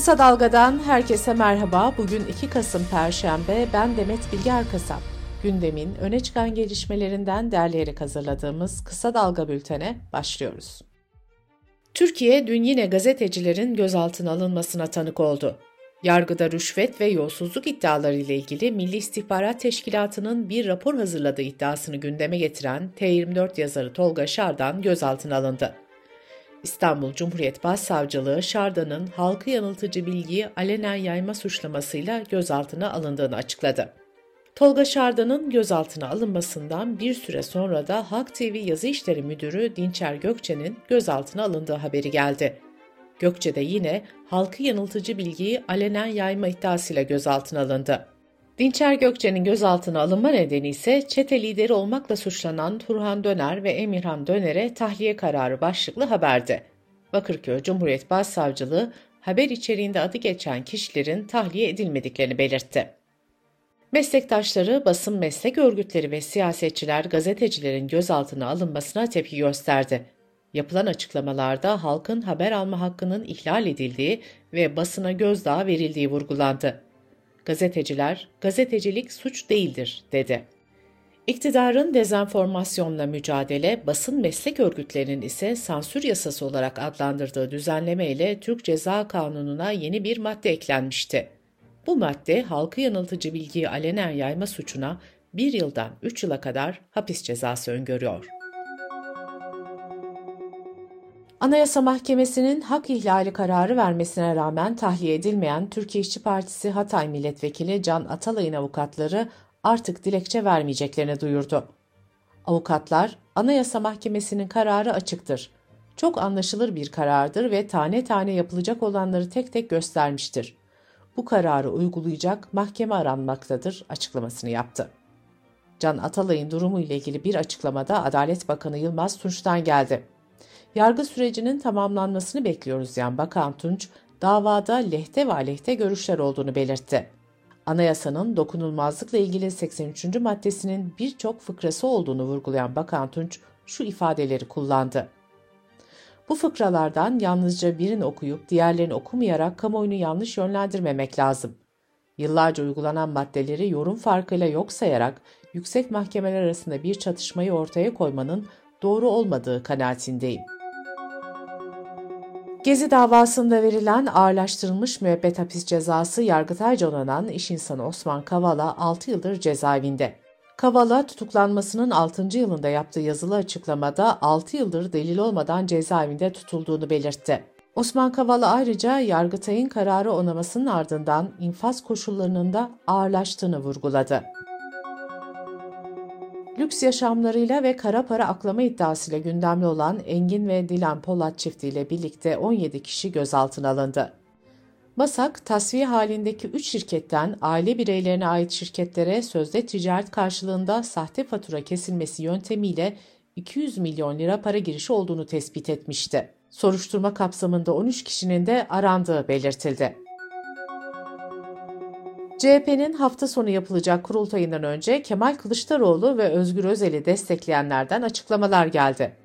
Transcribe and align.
Kısa 0.00 0.18
Dalga'dan 0.18 0.78
herkese 0.86 1.34
merhaba. 1.34 1.94
Bugün 1.98 2.22
2 2.26 2.50
Kasım 2.50 2.86
Perşembe. 2.90 3.66
Ben 3.72 3.96
Demet 3.96 4.32
Bilge 4.32 4.50
Erkasap. 4.50 5.00
Gündemin 5.42 5.94
öne 5.94 6.20
çıkan 6.20 6.54
gelişmelerinden 6.54 7.52
derleyerek 7.52 8.00
hazırladığımız 8.00 8.84
Kısa 8.84 9.14
Dalga 9.14 9.48
bültene 9.48 9.96
başlıyoruz. 10.12 10.80
Türkiye 11.94 12.46
dün 12.46 12.62
yine 12.62 12.86
gazetecilerin 12.86 13.74
gözaltına 13.74 14.30
alınmasına 14.30 14.86
tanık 14.86 15.20
oldu. 15.20 15.56
Yargıda 16.02 16.50
rüşvet 16.50 17.00
ve 17.00 17.06
yolsuzluk 17.06 17.66
iddiaları 17.66 18.16
ile 18.16 18.36
ilgili 18.36 18.72
Milli 18.72 18.96
İstihbarat 18.96 19.60
Teşkilatı'nın 19.60 20.48
bir 20.48 20.66
rapor 20.66 20.94
hazırladığı 20.94 21.42
iddiasını 21.42 21.96
gündeme 21.96 22.38
getiren 22.38 22.90
T24 23.00 23.60
yazarı 23.60 23.92
Tolga 23.92 24.26
Şardan 24.26 24.82
gözaltına 24.82 25.36
alındı. 25.36 25.74
İstanbul 26.62 27.12
Cumhuriyet 27.12 27.64
Başsavcılığı 27.64 28.42
Şarda'nın 28.42 29.06
halkı 29.06 29.50
yanıltıcı 29.50 30.06
bilgiyi 30.06 30.48
alenen 30.56 30.94
yayma 30.94 31.34
suçlamasıyla 31.34 32.22
gözaltına 32.30 32.92
alındığını 32.92 33.36
açıkladı. 33.36 33.92
Tolga 34.54 34.84
Şarda'nın 34.84 35.50
gözaltına 35.50 36.10
alınmasından 36.10 37.00
bir 37.00 37.14
süre 37.14 37.42
sonra 37.42 37.88
da 37.88 38.12
Halk 38.12 38.34
TV 38.34 38.56
Yazı 38.56 38.86
İşleri 38.86 39.22
Müdürü 39.22 39.76
Dinçer 39.76 40.14
Gökçe'nin 40.14 40.78
gözaltına 40.88 41.44
alındığı 41.44 41.74
haberi 41.74 42.10
geldi. 42.10 42.60
Gökçe 43.18 43.54
de 43.54 43.60
yine 43.60 44.02
halkı 44.26 44.62
yanıltıcı 44.62 45.18
bilgiyi 45.18 45.64
alenen 45.68 46.06
yayma 46.06 46.48
iddiasıyla 46.48 47.02
gözaltına 47.02 47.60
alındı. 47.60 48.06
Dinçer 48.60 48.94
Gökçe'nin 48.94 49.44
gözaltına 49.44 50.00
alınma 50.00 50.28
nedeni 50.28 50.68
ise 50.68 51.08
çete 51.08 51.42
lideri 51.42 51.72
olmakla 51.72 52.16
suçlanan 52.16 52.78
Turhan 52.78 53.24
Döner 53.24 53.64
ve 53.64 53.70
Emirhan 53.70 54.26
Döner'e 54.26 54.74
tahliye 54.74 55.16
kararı 55.16 55.60
başlıklı 55.60 56.04
haberdi. 56.04 56.62
Bakırköy 57.12 57.62
Cumhuriyet 57.62 58.10
Başsavcılığı 58.10 58.92
haber 59.20 59.50
içeriğinde 59.50 60.00
adı 60.00 60.18
geçen 60.18 60.64
kişilerin 60.64 61.24
tahliye 61.26 61.68
edilmediklerini 61.68 62.38
belirtti. 62.38 62.90
Meslektaşları, 63.92 64.82
basın 64.84 65.18
meslek 65.18 65.58
örgütleri 65.58 66.10
ve 66.10 66.20
siyasetçiler 66.20 67.04
gazetecilerin 67.04 67.88
gözaltına 67.88 68.46
alınmasına 68.48 69.06
tepki 69.06 69.36
gösterdi. 69.36 70.04
Yapılan 70.54 70.86
açıklamalarda 70.86 71.84
halkın 71.84 72.22
haber 72.22 72.52
alma 72.52 72.80
hakkının 72.80 73.24
ihlal 73.24 73.66
edildiği 73.66 74.20
ve 74.52 74.76
basına 74.76 75.12
gözdağı 75.12 75.66
verildiği 75.66 76.10
vurgulandı. 76.10 76.89
Gazeteciler, 77.44 78.28
gazetecilik 78.40 79.12
suç 79.12 79.50
değildir, 79.50 80.04
dedi. 80.12 80.44
İktidarın 81.26 81.94
dezenformasyonla 81.94 83.06
mücadele, 83.06 83.82
basın 83.86 84.20
meslek 84.20 84.60
örgütlerinin 84.60 85.22
ise 85.22 85.56
sansür 85.56 86.02
yasası 86.02 86.46
olarak 86.46 86.78
adlandırdığı 86.78 87.50
düzenleme 87.50 88.08
ile 88.08 88.40
Türk 88.40 88.64
Ceza 88.64 89.08
Kanunu'na 89.08 89.70
yeni 89.70 90.04
bir 90.04 90.18
madde 90.18 90.50
eklenmişti. 90.50 91.28
Bu 91.86 91.96
madde 91.96 92.42
halkı 92.42 92.80
yanıltıcı 92.80 93.34
bilgiyi 93.34 93.68
alenen 93.68 94.10
yayma 94.10 94.46
suçuna 94.46 95.00
bir 95.34 95.52
yıldan 95.52 95.90
üç 96.02 96.22
yıla 96.22 96.40
kadar 96.40 96.80
hapis 96.90 97.22
cezası 97.22 97.72
öngörüyor. 97.72 98.39
Anayasa 101.40 101.80
Mahkemesi'nin 101.80 102.60
hak 102.60 102.90
ihlali 102.90 103.32
kararı 103.32 103.76
vermesine 103.76 104.36
rağmen 104.36 104.76
tahliye 104.76 105.14
edilmeyen 105.14 105.70
Türkiye 105.70 106.02
İşçi 106.02 106.22
Partisi 106.22 106.70
Hatay 106.70 107.08
Milletvekili 107.08 107.82
Can 107.82 108.04
Atalay'ın 108.04 108.52
avukatları 108.52 109.28
artık 109.62 110.04
dilekçe 110.04 110.44
vermeyeceklerini 110.44 111.20
duyurdu. 111.20 111.68
Avukatlar, 112.46 113.18
Anayasa 113.34 113.80
Mahkemesi'nin 113.80 114.48
kararı 114.48 114.92
açıktır. 114.92 115.50
Çok 115.96 116.18
anlaşılır 116.18 116.74
bir 116.74 116.88
karardır 116.88 117.50
ve 117.50 117.66
tane 117.66 118.04
tane 118.04 118.32
yapılacak 118.32 118.82
olanları 118.82 119.30
tek 119.30 119.52
tek 119.52 119.70
göstermiştir. 119.70 120.56
Bu 121.16 121.24
kararı 121.24 121.70
uygulayacak 121.70 122.54
mahkeme 122.54 122.94
aranmaktadır 122.94 123.84
açıklamasını 123.88 124.50
yaptı. 124.50 124.90
Can 125.78 125.98
Atalay'ın 125.98 126.50
durumu 126.50 126.80
ile 126.80 126.96
ilgili 126.96 127.24
bir 127.24 127.34
açıklamada 127.34 128.04
Adalet 128.04 128.48
Bakanı 128.48 128.78
Yılmaz 128.78 129.18
Tunç'tan 129.18 129.64
geldi. 129.64 130.02
Yargı 130.74 131.04
sürecinin 131.04 131.58
tamamlanmasını 131.58 132.44
bekliyoruz 132.44 132.96
diyen 132.96 133.18
Bakan 133.18 133.56
Tunç, 133.56 133.88
davada 134.22 134.74
lehte 134.74 135.26
ve 135.26 135.32
aleyhte 135.32 135.74
görüşler 135.74 136.18
olduğunu 136.18 136.54
belirtti. 136.54 137.10
Anayasanın 137.66 138.36
dokunulmazlıkla 138.36 139.18
ilgili 139.18 139.50
83. 139.50 140.04
maddesinin 140.20 140.94
birçok 140.98 141.40
fıkrası 141.40 141.86
olduğunu 141.86 142.24
vurgulayan 142.24 142.76
Bakan 142.76 143.10
Tunç 143.10 143.40
şu 143.66 143.84
ifadeleri 143.84 144.48
kullandı. 144.48 145.08
Bu 146.28 146.34
fıkralardan 146.34 147.18
yalnızca 147.18 147.78
birini 147.78 148.04
okuyup 148.04 148.48
diğerlerini 148.48 148.94
okumayarak 148.94 149.58
kamuoyunu 149.58 149.94
yanlış 149.94 150.38
yönlendirmemek 150.38 151.18
lazım. 151.18 151.54
Yıllarca 152.18 152.64
uygulanan 152.64 153.08
maddeleri 153.08 153.68
yorum 153.68 153.96
farkıyla 153.96 154.46
yok 154.46 154.72
sayarak 154.72 155.22
yüksek 155.54 155.90
mahkemeler 155.90 156.42
arasında 156.42 156.82
bir 156.82 156.94
çatışmayı 156.94 157.52
ortaya 157.52 157.94
koymanın 157.94 158.46
doğru 158.82 159.08
olmadığı 159.08 159.62
kanaatindeyim. 159.62 160.59
Gezi 162.64 162.90
davasında 162.90 163.62
verilen 163.62 164.06
ağırlaştırılmış 164.06 165.00
müebbet 165.00 165.38
hapis 165.38 165.66
cezası 165.66 166.22
yargıtayca 166.22 166.88
onanan 166.88 167.28
iş 167.28 167.50
insanı 167.50 167.86
Osman 167.86 168.22
Kavala 168.22 168.76
6 168.78 169.10
yıldır 169.10 169.40
cezaevinde. 169.40 170.14
Kavala 170.56 171.06
tutuklanmasının 171.06 171.90
6. 171.90 172.38
yılında 172.38 172.68
yaptığı 172.68 173.00
yazılı 173.00 173.34
açıklamada 173.34 174.18
6 174.22 174.56
yıldır 174.56 174.92
delil 174.92 175.18
olmadan 175.18 175.66
cezaevinde 175.66 176.32
tutulduğunu 176.32 176.90
belirtti. 176.90 177.44
Osman 177.74 178.12
Kavala 178.12 178.50
ayrıca 178.50 178.98
Yargıtay'ın 178.98 179.68
kararı 179.68 180.12
onamasının 180.12 180.66
ardından 180.66 181.30
infaz 181.40 181.84
koşullarının 181.84 182.52
da 182.52 182.70
ağırlaştığını 182.86 183.58
vurguladı 183.58 184.22
lüks 186.60 186.82
yaşamlarıyla 186.82 187.62
ve 187.62 187.76
kara 187.76 188.06
para 188.06 188.28
aklama 188.28 188.62
iddiasıyla 188.62 189.18
gündemli 189.18 189.66
olan 189.66 189.98
Engin 190.06 190.48
ve 190.48 190.68
Dilan 190.68 191.00
Polat 191.00 191.38
çiftiyle 191.38 191.90
birlikte 191.90 192.36
17 192.36 192.82
kişi 192.82 193.12
gözaltına 193.12 193.68
alındı. 193.68 194.12
MASAK, 194.96 195.46
tasfiye 195.46 195.86
halindeki 195.86 196.48
3 196.48 196.66
şirketten 196.66 197.36
aile 197.42 197.78
bireylerine 197.78 198.26
ait 198.26 198.50
şirketlere 198.50 199.22
sözde 199.22 199.66
ticaret 199.66 200.10
karşılığında 200.10 200.82
sahte 200.82 201.24
fatura 201.24 201.64
kesilmesi 201.64 202.22
yöntemiyle 202.22 202.96
200 203.36 203.78
milyon 203.78 204.18
lira 204.18 204.42
para 204.42 204.58
girişi 204.58 204.92
olduğunu 204.92 205.26
tespit 205.26 205.70
etmişti. 205.70 206.30
Soruşturma 206.50 207.14
kapsamında 207.14 207.74
13 207.74 208.04
kişinin 208.04 208.46
de 208.46 208.66
arandığı 208.68 209.28
belirtildi. 209.28 209.96
CHP'nin 212.40 212.92
hafta 212.92 213.28
sonu 213.28 213.50
yapılacak 213.50 214.04
kurultayından 214.04 214.62
önce 214.62 215.02
Kemal 215.02 215.34
Kılıçdaroğlu 215.34 216.18
ve 216.18 216.28
Özgür 216.28 216.64
Özel'i 216.64 217.04
destekleyenlerden 217.04 218.02
açıklamalar 218.02 218.66
geldi. 218.66 219.16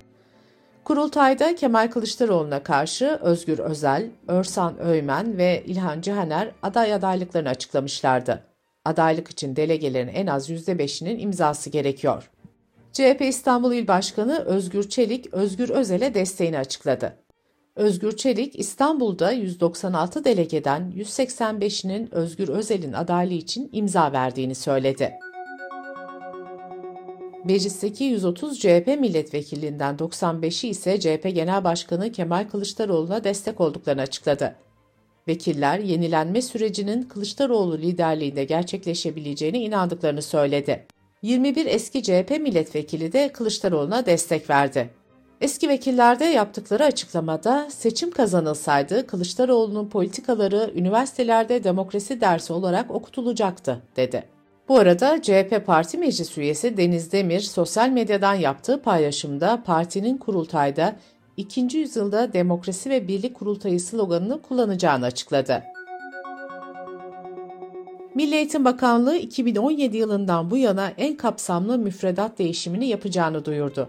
Kurultayda 0.84 1.54
Kemal 1.54 1.90
Kılıçdaroğlu'na 1.90 2.62
karşı 2.62 3.18
Özgür 3.22 3.58
Özel, 3.58 4.10
Örsan 4.28 4.80
Öymen 4.80 5.38
ve 5.38 5.62
İlhan 5.66 6.00
Cihaner 6.00 6.50
aday 6.62 6.94
adaylıklarını 6.94 7.48
açıklamışlardı. 7.48 8.42
Adaylık 8.84 9.28
için 9.28 9.56
delegelerin 9.56 10.08
en 10.08 10.26
az 10.26 10.50
%5'inin 10.50 11.18
imzası 11.18 11.70
gerekiyor. 11.70 12.30
CHP 12.92 13.20
İstanbul 13.20 13.72
İl 13.72 13.88
Başkanı 13.88 14.38
Özgür 14.38 14.88
Çelik, 14.88 15.34
Özgür 15.34 15.68
Özel'e 15.68 16.14
desteğini 16.14 16.58
açıkladı. 16.58 17.16
Özgür 17.76 18.16
Çelik, 18.16 18.58
İstanbul'da 18.58 19.32
196 19.32 20.24
delegeden 20.24 20.92
185'inin 20.96 22.14
Özgür 22.14 22.48
Özel'in 22.48 22.92
adaylığı 22.92 23.34
için 23.34 23.70
imza 23.72 24.12
verdiğini 24.12 24.54
söyledi. 24.54 25.12
Meclisteki 27.44 28.04
130 28.04 28.58
CHP 28.58 28.86
milletvekilliğinden 29.00 29.96
95'i 29.96 30.68
ise 30.68 31.00
CHP 31.00 31.34
Genel 31.34 31.64
Başkanı 31.64 32.12
Kemal 32.12 32.48
Kılıçdaroğlu'na 32.48 33.24
destek 33.24 33.60
olduklarını 33.60 34.02
açıkladı. 34.02 34.56
Vekiller 35.28 35.78
yenilenme 35.78 36.42
sürecinin 36.42 37.02
Kılıçdaroğlu 37.02 37.78
liderliğinde 37.78 38.44
gerçekleşebileceğine 38.44 39.60
inandıklarını 39.60 40.22
söyledi. 40.22 40.86
21 41.22 41.66
eski 41.66 42.02
CHP 42.02 42.30
milletvekili 42.40 43.12
de 43.12 43.32
Kılıçdaroğlu'na 43.32 44.06
destek 44.06 44.50
verdi. 44.50 44.90
Eski 45.40 45.68
vekillerde 45.68 46.24
yaptıkları 46.24 46.84
açıklamada 46.84 47.66
seçim 47.70 48.10
kazanılsaydı 48.10 49.06
Kılıçdaroğlu'nun 49.06 49.88
politikaları 49.88 50.70
üniversitelerde 50.74 51.64
demokrasi 51.64 52.20
dersi 52.20 52.52
olarak 52.52 52.90
okutulacaktı, 52.90 53.82
dedi. 53.96 54.24
Bu 54.68 54.78
arada 54.78 55.22
CHP 55.22 55.62
Parti 55.66 55.98
Meclis 55.98 56.38
üyesi 56.38 56.76
Deniz 56.76 57.12
Demir 57.12 57.40
sosyal 57.40 57.88
medyadan 57.88 58.34
yaptığı 58.34 58.82
paylaşımda 58.82 59.62
partinin 59.62 60.16
kurultayda 60.16 60.96
ikinci 61.36 61.78
yüzyılda 61.78 62.32
demokrasi 62.32 62.90
ve 62.90 63.08
birlik 63.08 63.34
kurultayı 63.34 63.80
sloganını 63.80 64.42
kullanacağını 64.42 65.04
açıkladı. 65.04 65.62
Milli 68.14 68.34
Eğitim 68.34 68.64
Bakanlığı 68.64 69.16
2017 69.16 69.96
yılından 69.96 70.50
bu 70.50 70.56
yana 70.56 70.92
en 70.98 71.16
kapsamlı 71.16 71.78
müfredat 71.78 72.38
değişimini 72.38 72.86
yapacağını 72.86 73.44
duyurdu. 73.44 73.88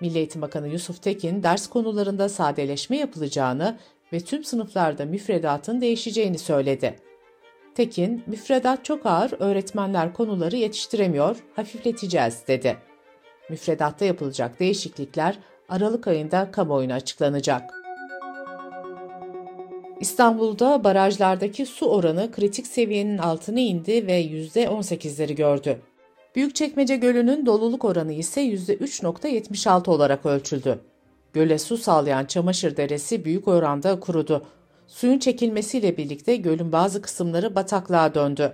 Milli 0.00 0.18
Eğitim 0.18 0.42
Bakanı 0.42 0.68
Yusuf 0.68 1.02
Tekin 1.02 1.42
ders 1.42 1.66
konularında 1.66 2.28
sadeleşme 2.28 2.96
yapılacağını 2.96 3.78
ve 4.12 4.20
tüm 4.20 4.44
sınıflarda 4.44 5.04
müfredatın 5.04 5.80
değişeceğini 5.80 6.38
söyledi. 6.38 6.96
Tekin, 7.74 8.22
müfredat 8.26 8.84
çok 8.84 9.06
ağır, 9.06 9.32
öğretmenler 9.38 10.12
konuları 10.12 10.56
yetiştiremiyor, 10.56 11.36
hafifleteceğiz 11.56 12.42
dedi. 12.48 12.76
Müfredatta 13.50 14.04
yapılacak 14.04 14.60
değişiklikler 14.60 15.38
Aralık 15.68 16.06
ayında 16.06 16.50
kamuoyuna 16.50 16.94
açıklanacak. 16.94 17.74
İstanbul'da 20.00 20.84
barajlardaki 20.84 21.66
su 21.66 21.86
oranı 21.86 22.32
kritik 22.32 22.66
seviyenin 22.66 23.18
altına 23.18 23.60
indi 23.60 24.06
ve 24.06 24.22
%18'leri 24.22 25.34
gördü. 25.34 25.80
Büyükçekmece 26.36 26.96
Gölü'nün 26.96 27.46
doluluk 27.46 27.84
oranı 27.84 28.12
ise 28.12 28.40
%3.76 28.40 29.90
olarak 29.90 30.26
ölçüldü. 30.26 30.80
Göle 31.32 31.58
su 31.58 31.78
sağlayan 31.78 32.24
Çamaşır 32.24 32.76
Deresi 32.76 33.24
büyük 33.24 33.48
oranda 33.48 34.00
kurudu. 34.00 34.46
Suyun 34.86 35.18
çekilmesiyle 35.18 35.96
birlikte 35.96 36.36
gölün 36.36 36.72
bazı 36.72 37.02
kısımları 37.02 37.54
bataklığa 37.54 38.14
döndü. 38.14 38.52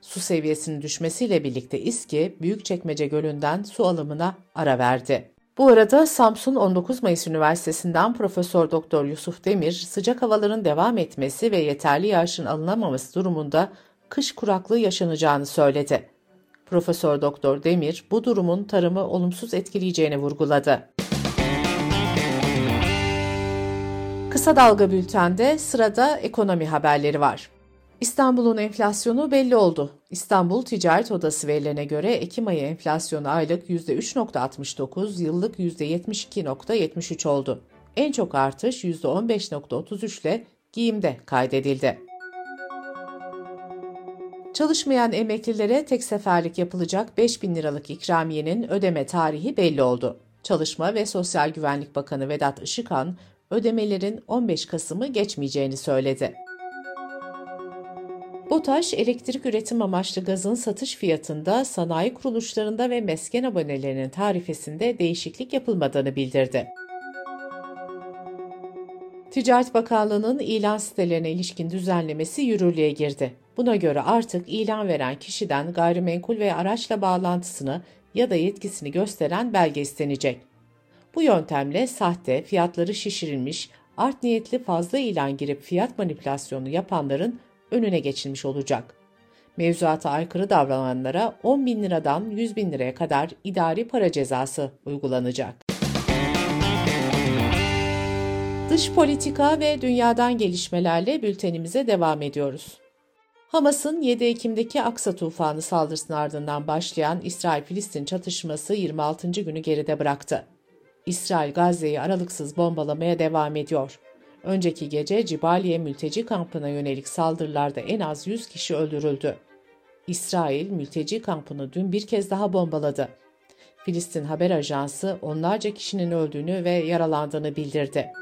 Su 0.00 0.20
seviyesinin 0.20 0.82
düşmesiyle 0.82 1.44
birlikte 1.44 1.80
İSKİ, 1.80 2.36
Büyükçekmece 2.40 3.06
Gölü'nden 3.06 3.62
su 3.62 3.86
alımına 3.86 4.34
ara 4.54 4.78
verdi. 4.78 5.30
Bu 5.58 5.68
arada 5.68 6.06
Samsun 6.06 6.54
19 6.54 7.02
Mayıs 7.02 7.26
Üniversitesi'nden 7.26 8.14
Profesör 8.14 8.70
Doktor 8.70 9.04
Yusuf 9.04 9.44
Demir, 9.44 9.72
sıcak 9.72 10.22
havaların 10.22 10.64
devam 10.64 10.98
etmesi 10.98 11.52
ve 11.52 11.58
yeterli 11.58 12.06
yağışın 12.06 12.46
alınamaması 12.46 13.14
durumunda 13.14 13.72
kış 14.08 14.32
kuraklığı 14.32 14.78
yaşanacağını 14.78 15.46
söyledi. 15.46 16.19
Profesör 16.70 17.22
Doktor 17.22 17.62
Demir 17.62 18.04
bu 18.10 18.24
durumun 18.24 18.64
tarımı 18.64 19.08
olumsuz 19.08 19.54
etkileyeceğini 19.54 20.18
vurguladı. 20.18 20.88
Kısa 24.30 24.56
Dalga 24.56 24.90
Bülten'de 24.90 25.58
sırada 25.58 26.16
ekonomi 26.16 26.66
haberleri 26.66 27.20
var. 27.20 27.50
İstanbul'un 28.00 28.56
enflasyonu 28.56 29.30
belli 29.30 29.56
oldu. 29.56 29.90
İstanbul 30.10 30.62
Ticaret 30.62 31.12
Odası 31.12 31.46
verilerine 31.46 31.84
göre 31.84 32.12
Ekim 32.12 32.46
ayı 32.46 32.60
enflasyonu 32.60 33.28
aylık 33.28 33.70
%3.69, 33.70 35.22
yıllık 35.22 35.58
%72.73 35.58 37.28
oldu. 37.28 37.60
En 37.96 38.12
çok 38.12 38.34
artış 38.34 38.84
%15.33 38.84 40.20
ile 40.20 40.44
giyimde 40.72 41.16
kaydedildi. 41.26 42.09
Çalışmayan 44.60 45.12
emeklilere 45.12 45.84
tek 45.84 46.04
seferlik 46.04 46.58
yapılacak 46.58 47.18
5 47.18 47.42
bin 47.42 47.54
liralık 47.54 47.90
ikramiyenin 47.90 48.70
ödeme 48.70 49.06
tarihi 49.06 49.56
belli 49.56 49.82
oldu. 49.82 50.16
Çalışma 50.42 50.94
ve 50.94 51.06
Sosyal 51.06 51.50
Güvenlik 51.50 51.96
Bakanı 51.96 52.28
Vedat 52.28 52.62
Işıkhan, 52.62 53.16
ödemelerin 53.50 54.20
15 54.28 54.66
Kasım'ı 54.66 55.06
geçmeyeceğini 55.06 55.76
söyledi. 55.76 56.34
BOTAŞ, 58.50 58.94
elektrik 58.94 59.46
üretim 59.46 59.82
amaçlı 59.82 60.24
gazın 60.24 60.54
satış 60.54 60.96
fiyatında 60.96 61.64
sanayi 61.64 62.14
kuruluşlarında 62.14 62.90
ve 62.90 63.00
mesken 63.00 63.44
abonelerinin 63.44 64.08
tarifesinde 64.08 64.98
değişiklik 64.98 65.52
yapılmadığını 65.52 66.16
bildirdi. 66.16 66.68
Ticaret 69.30 69.74
Bakanlığı'nın 69.74 70.38
ilan 70.38 70.78
sitelerine 70.78 71.30
ilişkin 71.30 71.70
düzenlemesi 71.70 72.42
yürürlüğe 72.42 72.90
girdi. 72.90 73.36
Buna 73.60 73.76
göre 73.76 74.00
artık 74.00 74.48
ilan 74.48 74.88
veren 74.88 75.18
kişiden 75.18 75.72
gayrimenkul 75.72 76.38
ve 76.38 76.54
araçla 76.54 77.02
bağlantısını 77.02 77.82
ya 78.14 78.30
da 78.30 78.34
yetkisini 78.34 78.90
gösteren 78.90 79.52
belge 79.52 79.80
istenecek. 79.80 80.40
Bu 81.14 81.22
yöntemle 81.22 81.86
sahte, 81.86 82.42
fiyatları 82.42 82.94
şişirilmiş, 82.94 83.70
art 83.96 84.22
niyetli 84.22 84.58
fazla 84.58 84.98
ilan 84.98 85.36
girip 85.36 85.62
fiyat 85.62 85.98
manipülasyonu 85.98 86.68
yapanların 86.68 87.40
önüne 87.70 87.98
geçilmiş 87.98 88.44
olacak. 88.44 88.94
Mevzuata 89.56 90.10
aykırı 90.10 90.50
davrananlara 90.50 91.38
10 91.42 91.66
bin 91.66 91.82
liradan 91.82 92.30
100 92.30 92.56
bin 92.56 92.72
liraya 92.72 92.94
kadar 92.94 93.30
idari 93.44 93.88
para 93.88 94.12
cezası 94.12 94.70
uygulanacak. 94.86 95.54
Dış 98.70 98.92
politika 98.92 99.60
ve 99.60 99.80
dünyadan 99.80 100.38
gelişmelerle 100.38 101.22
bültenimize 101.22 101.86
devam 101.86 102.22
ediyoruz. 102.22 102.80
Hamas'ın 103.50 104.02
7 104.02 104.24
Ekim'deki 104.24 104.82
Aksa 104.82 105.16
tufanı 105.16 105.62
saldırısının 105.62 106.16
ardından 106.16 106.66
başlayan 106.66 107.20
İsrail-Filistin 107.20 108.04
çatışması 108.04 108.74
26. 108.74 109.30
günü 109.30 109.58
geride 109.58 109.98
bıraktı. 109.98 110.46
İsrail 111.06 111.52
Gazze'yi 111.52 112.00
aralıksız 112.00 112.56
bombalamaya 112.56 113.18
devam 113.18 113.56
ediyor. 113.56 113.98
Önceki 114.42 114.88
gece 114.88 115.26
Cibaliye 115.26 115.78
mülteci 115.78 116.26
kampına 116.26 116.68
yönelik 116.68 117.08
saldırılarda 117.08 117.80
en 117.80 118.00
az 118.00 118.26
100 118.26 118.48
kişi 118.48 118.76
öldürüldü. 118.76 119.36
İsrail 120.06 120.70
mülteci 120.70 121.22
kampını 121.22 121.72
dün 121.72 121.92
bir 121.92 122.06
kez 122.06 122.30
daha 122.30 122.52
bombaladı. 122.52 123.08
Filistin 123.84 124.24
haber 124.24 124.50
ajansı 124.50 125.18
onlarca 125.22 125.74
kişinin 125.74 126.10
öldüğünü 126.10 126.64
ve 126.64 126.70
yaralandığını 126.70 127.56
bildirdi. 127.56 128.12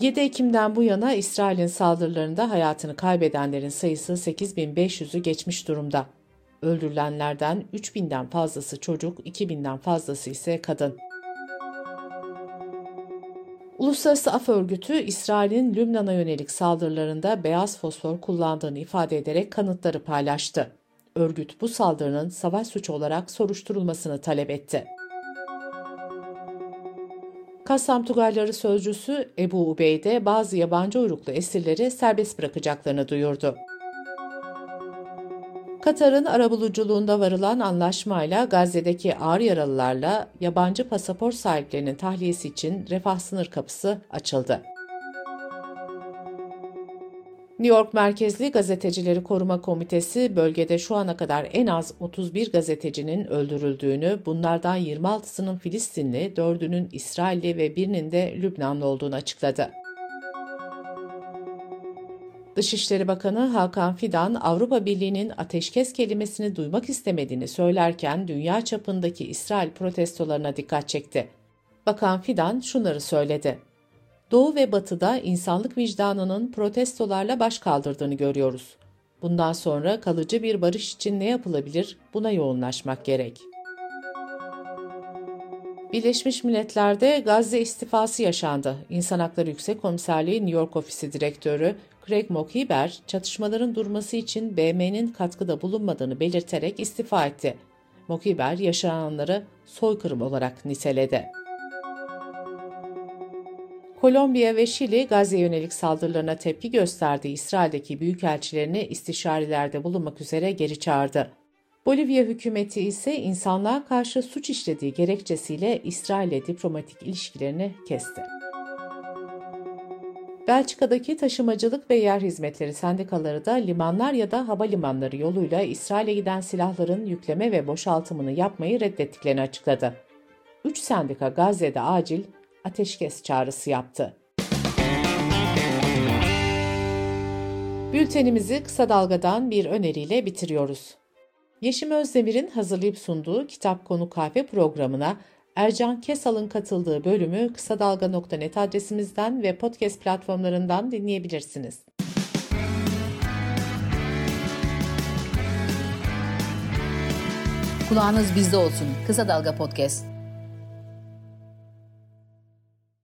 7 0.00 0.20
Ekim'den 0.20 0.76
bu 0.76 0.82
yana 0.82 1.14
İsrail'in 1.14 1.66
saldırılarında 1.66 2.50
hayatını 2.50 2.96
kaybedenlerin 2.96 3.68
sayısı 3.68 4.12
8500'ü 4.12 5.18
geçmiş 5.18 5.68
durumda. 5.68 6.06
Öldürülenlerden 6.62 7.64
3000'den 7.74 8.26
fazlası 8.26 8.80
çocuk, 8.80 9.26
2000'den 9.26 9.76
fazlası 9.76 10.30
ise 10.30 10.62
kadın. 10.62 10.96
Uluslararası 13.78 14.32
Af 14.32 14.48
Örgütü, 14.48 14.94
İsrail'in 14.94 15.74
Lübnan'a 15.74 16.12
yönelik 16.12 16.50
saldırılarında 16.50 17.44
beyaz 17.44 17.78
fosfor 17.78 18.20
kullandığını 18.20 18.78
ifade 18.78 19.18
ederek 19.18 19.50
kanıtları 19.50 20.04
paylaştı. 20.04 20.72
Örgüt 21.14 21.60
bu 21.60 21.68
saldırının 21.68 22.28
savaş 22.28 22.66
suçu 22.66 22.92
olarak 22.92 23.30
soruşturulmasını 23.30 24.20
talep 24.20 24.50
etti. 24.50 24.84
Kassam 27.66 28.04
Tugayları 28.04 28.52
sözcüsü 28.52 29.32
Ebu 29.38 29.70
Ubeyde 29.70 30.24
bazı 30.24 30.56
yabancı 30.56 31.00
uyruklu 31.00 31.32
esirleri 31.32 31.90
serbest 31.90 32.38
bırakacaklarını 32.38 33.08
duyurdu. 33.08 33.56
Katar'ın 35.82 36.24
arabuluculuğunda 36.24 37.20
varılan 37.20 37.60
anlaşmayla 37.60 38.44
Gazze'deki 38.44 39.16
ağır 39.16 39.40
yaralılarla 39.40 40.28
yabancı 40.40 40.88
pasaport 40.88 41.34
sahiplerinin 41.34 41.94
tahliyesi 41.94 42.48
için 42.48 42.86
refah 42.90 43.18
sınır 43.18 43.46
kapısı 43.46 43.98
açıldı. 44.10 44.62
New 47.58 47.76
York 47.76 47.94
merkezli 47.94 48.50
Gazetecileri 48.50 49.22
Koruma 49.22 49.60
Komitesi 49.60 50.36
bölgede 50.36 50.78
şu 50.78 50.94
ana 50.94 51.16
kadar 51.16 51.48
en 51.52 51.66
az 51.66 51.94
31 52.00 52.52
gazetecinin 52.52 53.26
öldürüldüğünü, 53.26 54.18
bunlardan 54.26 54.78
26'sının 54.78 55.58
Filistinli, 55.58 56.32
4'ünün 56.36 56.88
İsrailli 56.92 57.56
ve 57.56 57.76
birinin 57.76 58.12
de 58.12 58.34
Lübnanlı 58.42 58.86
olduğunu 58.86 59.14
açıkladı. 59.14 59.70
Dışişleri 62.56 63.08
Bakanı 63.08 63.46
Hakan 63.46 63.96
Fidan, 63.96 64.34
Avrupa 64.34 64.84
Birliği'nin 64.84 65.32
ateşkes 65.36 65.92
kelimesini 65.92 66.56
duymak 66.56 66.88
istemediğini 66.88 67.48
söylerken 67.48 68.28
dünya 68.28 68.64
çapındaki 68.64 69.26
İsrail 69.26 69.70
protestolarına 69.70 70.56
dikkat 70.56 70.88
çekti. 70.88 71.28
Bakan 71.86 72.20
Fidan 72.20 72.60
şunları 72.60 73.00
söyledi. 73.00 73.58
Doğu 74.30 74.54
ve 74.54 74.72
Batı'da 74.72 75.18
insanlık 75.18 75.78
vicdanının 75.78 76.52
protestolarla 76.52 77.40
baş 77.40 77.58
kaldırdığını 77.58 78.14
görüyoruz. 78.14 78.76
Bundan 79.22 79.52
sonra 79.52 80.00
kalıcı 80.00 80.42
bir 80.42 80.62
barış 80.62 80.94
için 80.94 81.20
ne 81.20 81.24
yapılabilir 81.24 81.98
buna 82.14 82.30
yoğunlaşmak 82.30 83.04
gerek. 83.04 83.40
Birleşmiş 85.92 86.44
Milletler'de 86.44 87.22
Gazze 87.24 87.60
istifası 87.60 88.22
yaşandı. 88.22 88.76
İnsan 88.90 89.18
Hakları 89.18 89.50
Yüksek 89.50 89.82
Komiserliği 89.82 90.40
New 90.40 90.58
York 90.58 90.76
Ofisi 90.76 91.12
Direktörü 91.12 91.76
Craig 92.06 92.30
Mokhiber, 92.30 92.98
çatışmaların 93.06 93.74
durması 93.74 94.16
için 94.16 94.56
BM'nin 94.56 95.08
katkıda 95.08 95.62
bulunmadığını 95.62 96.20
belirterek 96.20 96.80
istifa 96.80 97.26
etti. 97.26 97.56
Mokhiber, 98.08 98.58
yaşananları 98.58 99.42
soykırım 99.66 100.22
olarak 100.22 100.64
niteledi. 100.64 101.26
Kolombiya 104.00 104.56
ve 104.56 104.66
Şili, 104.66 105.06
Gazze 105.06 105.38
yönelik 105.38 105.72
saldırılarına 105.72 106.36
tepki 106.36 106.70
gösterdiği 106.70 107.32
İsrail'deki 107.32 108.00
büyükelçilerini 108.00 108.86
istişarelerde 108.86 109.84
bulunmak 109.84 110.20
üzere 110.20 110.52
geri 110.52 110.80
çağırdı. 110.80 111.30
Bolivya 111.86 112.24
hükümeti 112.24 112.80
ise 112.80 113.16
insanlığa 113.16 113.84
karşı 113.84 114.22
suç 114.22 114.50
işlediği 114.50 114.92
gerekçesiyle 114.94 115.82
İsrail'le 115.82 116.46
diplomatik 116.46 117.02
ilişkilerini 117.02 117.72
kesti. 117.88 118.22
Belçika'daki 120.48 121.16
taşımacılık 121.16 121.90
ve 121.90 121.94
yer 121.96 122.20
hizmetleri 122.20 122.74
sendikaları 122.74 123.44
da 123.44 123.52
limanlar 123.52 124.12
ya 124.12 124.30
da 124.30 124.48
havalimanları 124.48 125.16
yoluyla 125.16 125.60
İsrail'e 125.60 126.14
giden 126.14 126.40
silahların 126.40 127.06
yükleme 127.06 127.52
ve 127.52 127.66
boşaltımını 127.66 128.32
yapmayı 128.32 128.80
reddettiklerini 128.80 129.40
açıkladı. 129.40 129.94
Üç 130.64 130.78
sendika 130.78 131.28
Gazze'de 131.28 131.80
acil 131.80 132.24
ateşkes 132.66 133.22
çağrısı 133.22 133.70
yaptı. 133.70 134.16
Bültenimizi 137.92 138.62
kısa 138.62 138.88
dalgadan 138.88 139.50
bir 139.50 139.64
öneriyle 139.64 140.26
bitiriyoruz. 140.26 140.94
Yeşim 141.60 141.90
Özdemir'in 141.90 142.50
hazırlayıp 142.50 142.98
sunduğu 142.98 143.46
Kitap 143.46 143.84
Konu 143.84 144.10
Kahve 144.10 144.46
programına 144.46 145.16
Ercan 145.56 146.00
Kesal'ın 146.00 146.48
katıldığı 146.48 147.04
bölümü 147.04 147.52
kısa 147.52 147.78
dalga.net 147.78 148.56
adresimizden 148.56 149.42
ve 149.42 149.58
podcast 149.58 150.00
platformlarından 150.00 150.92
dinleyebilirsiniz. 150.92 151.78
Kulağınız 157.88 158.36
bizde 158.36 158.56
olsun. 158.56 158.88
Kısa 159.06 159.28
Dalga 159.28 159.56
Podcast. 159.56 160.15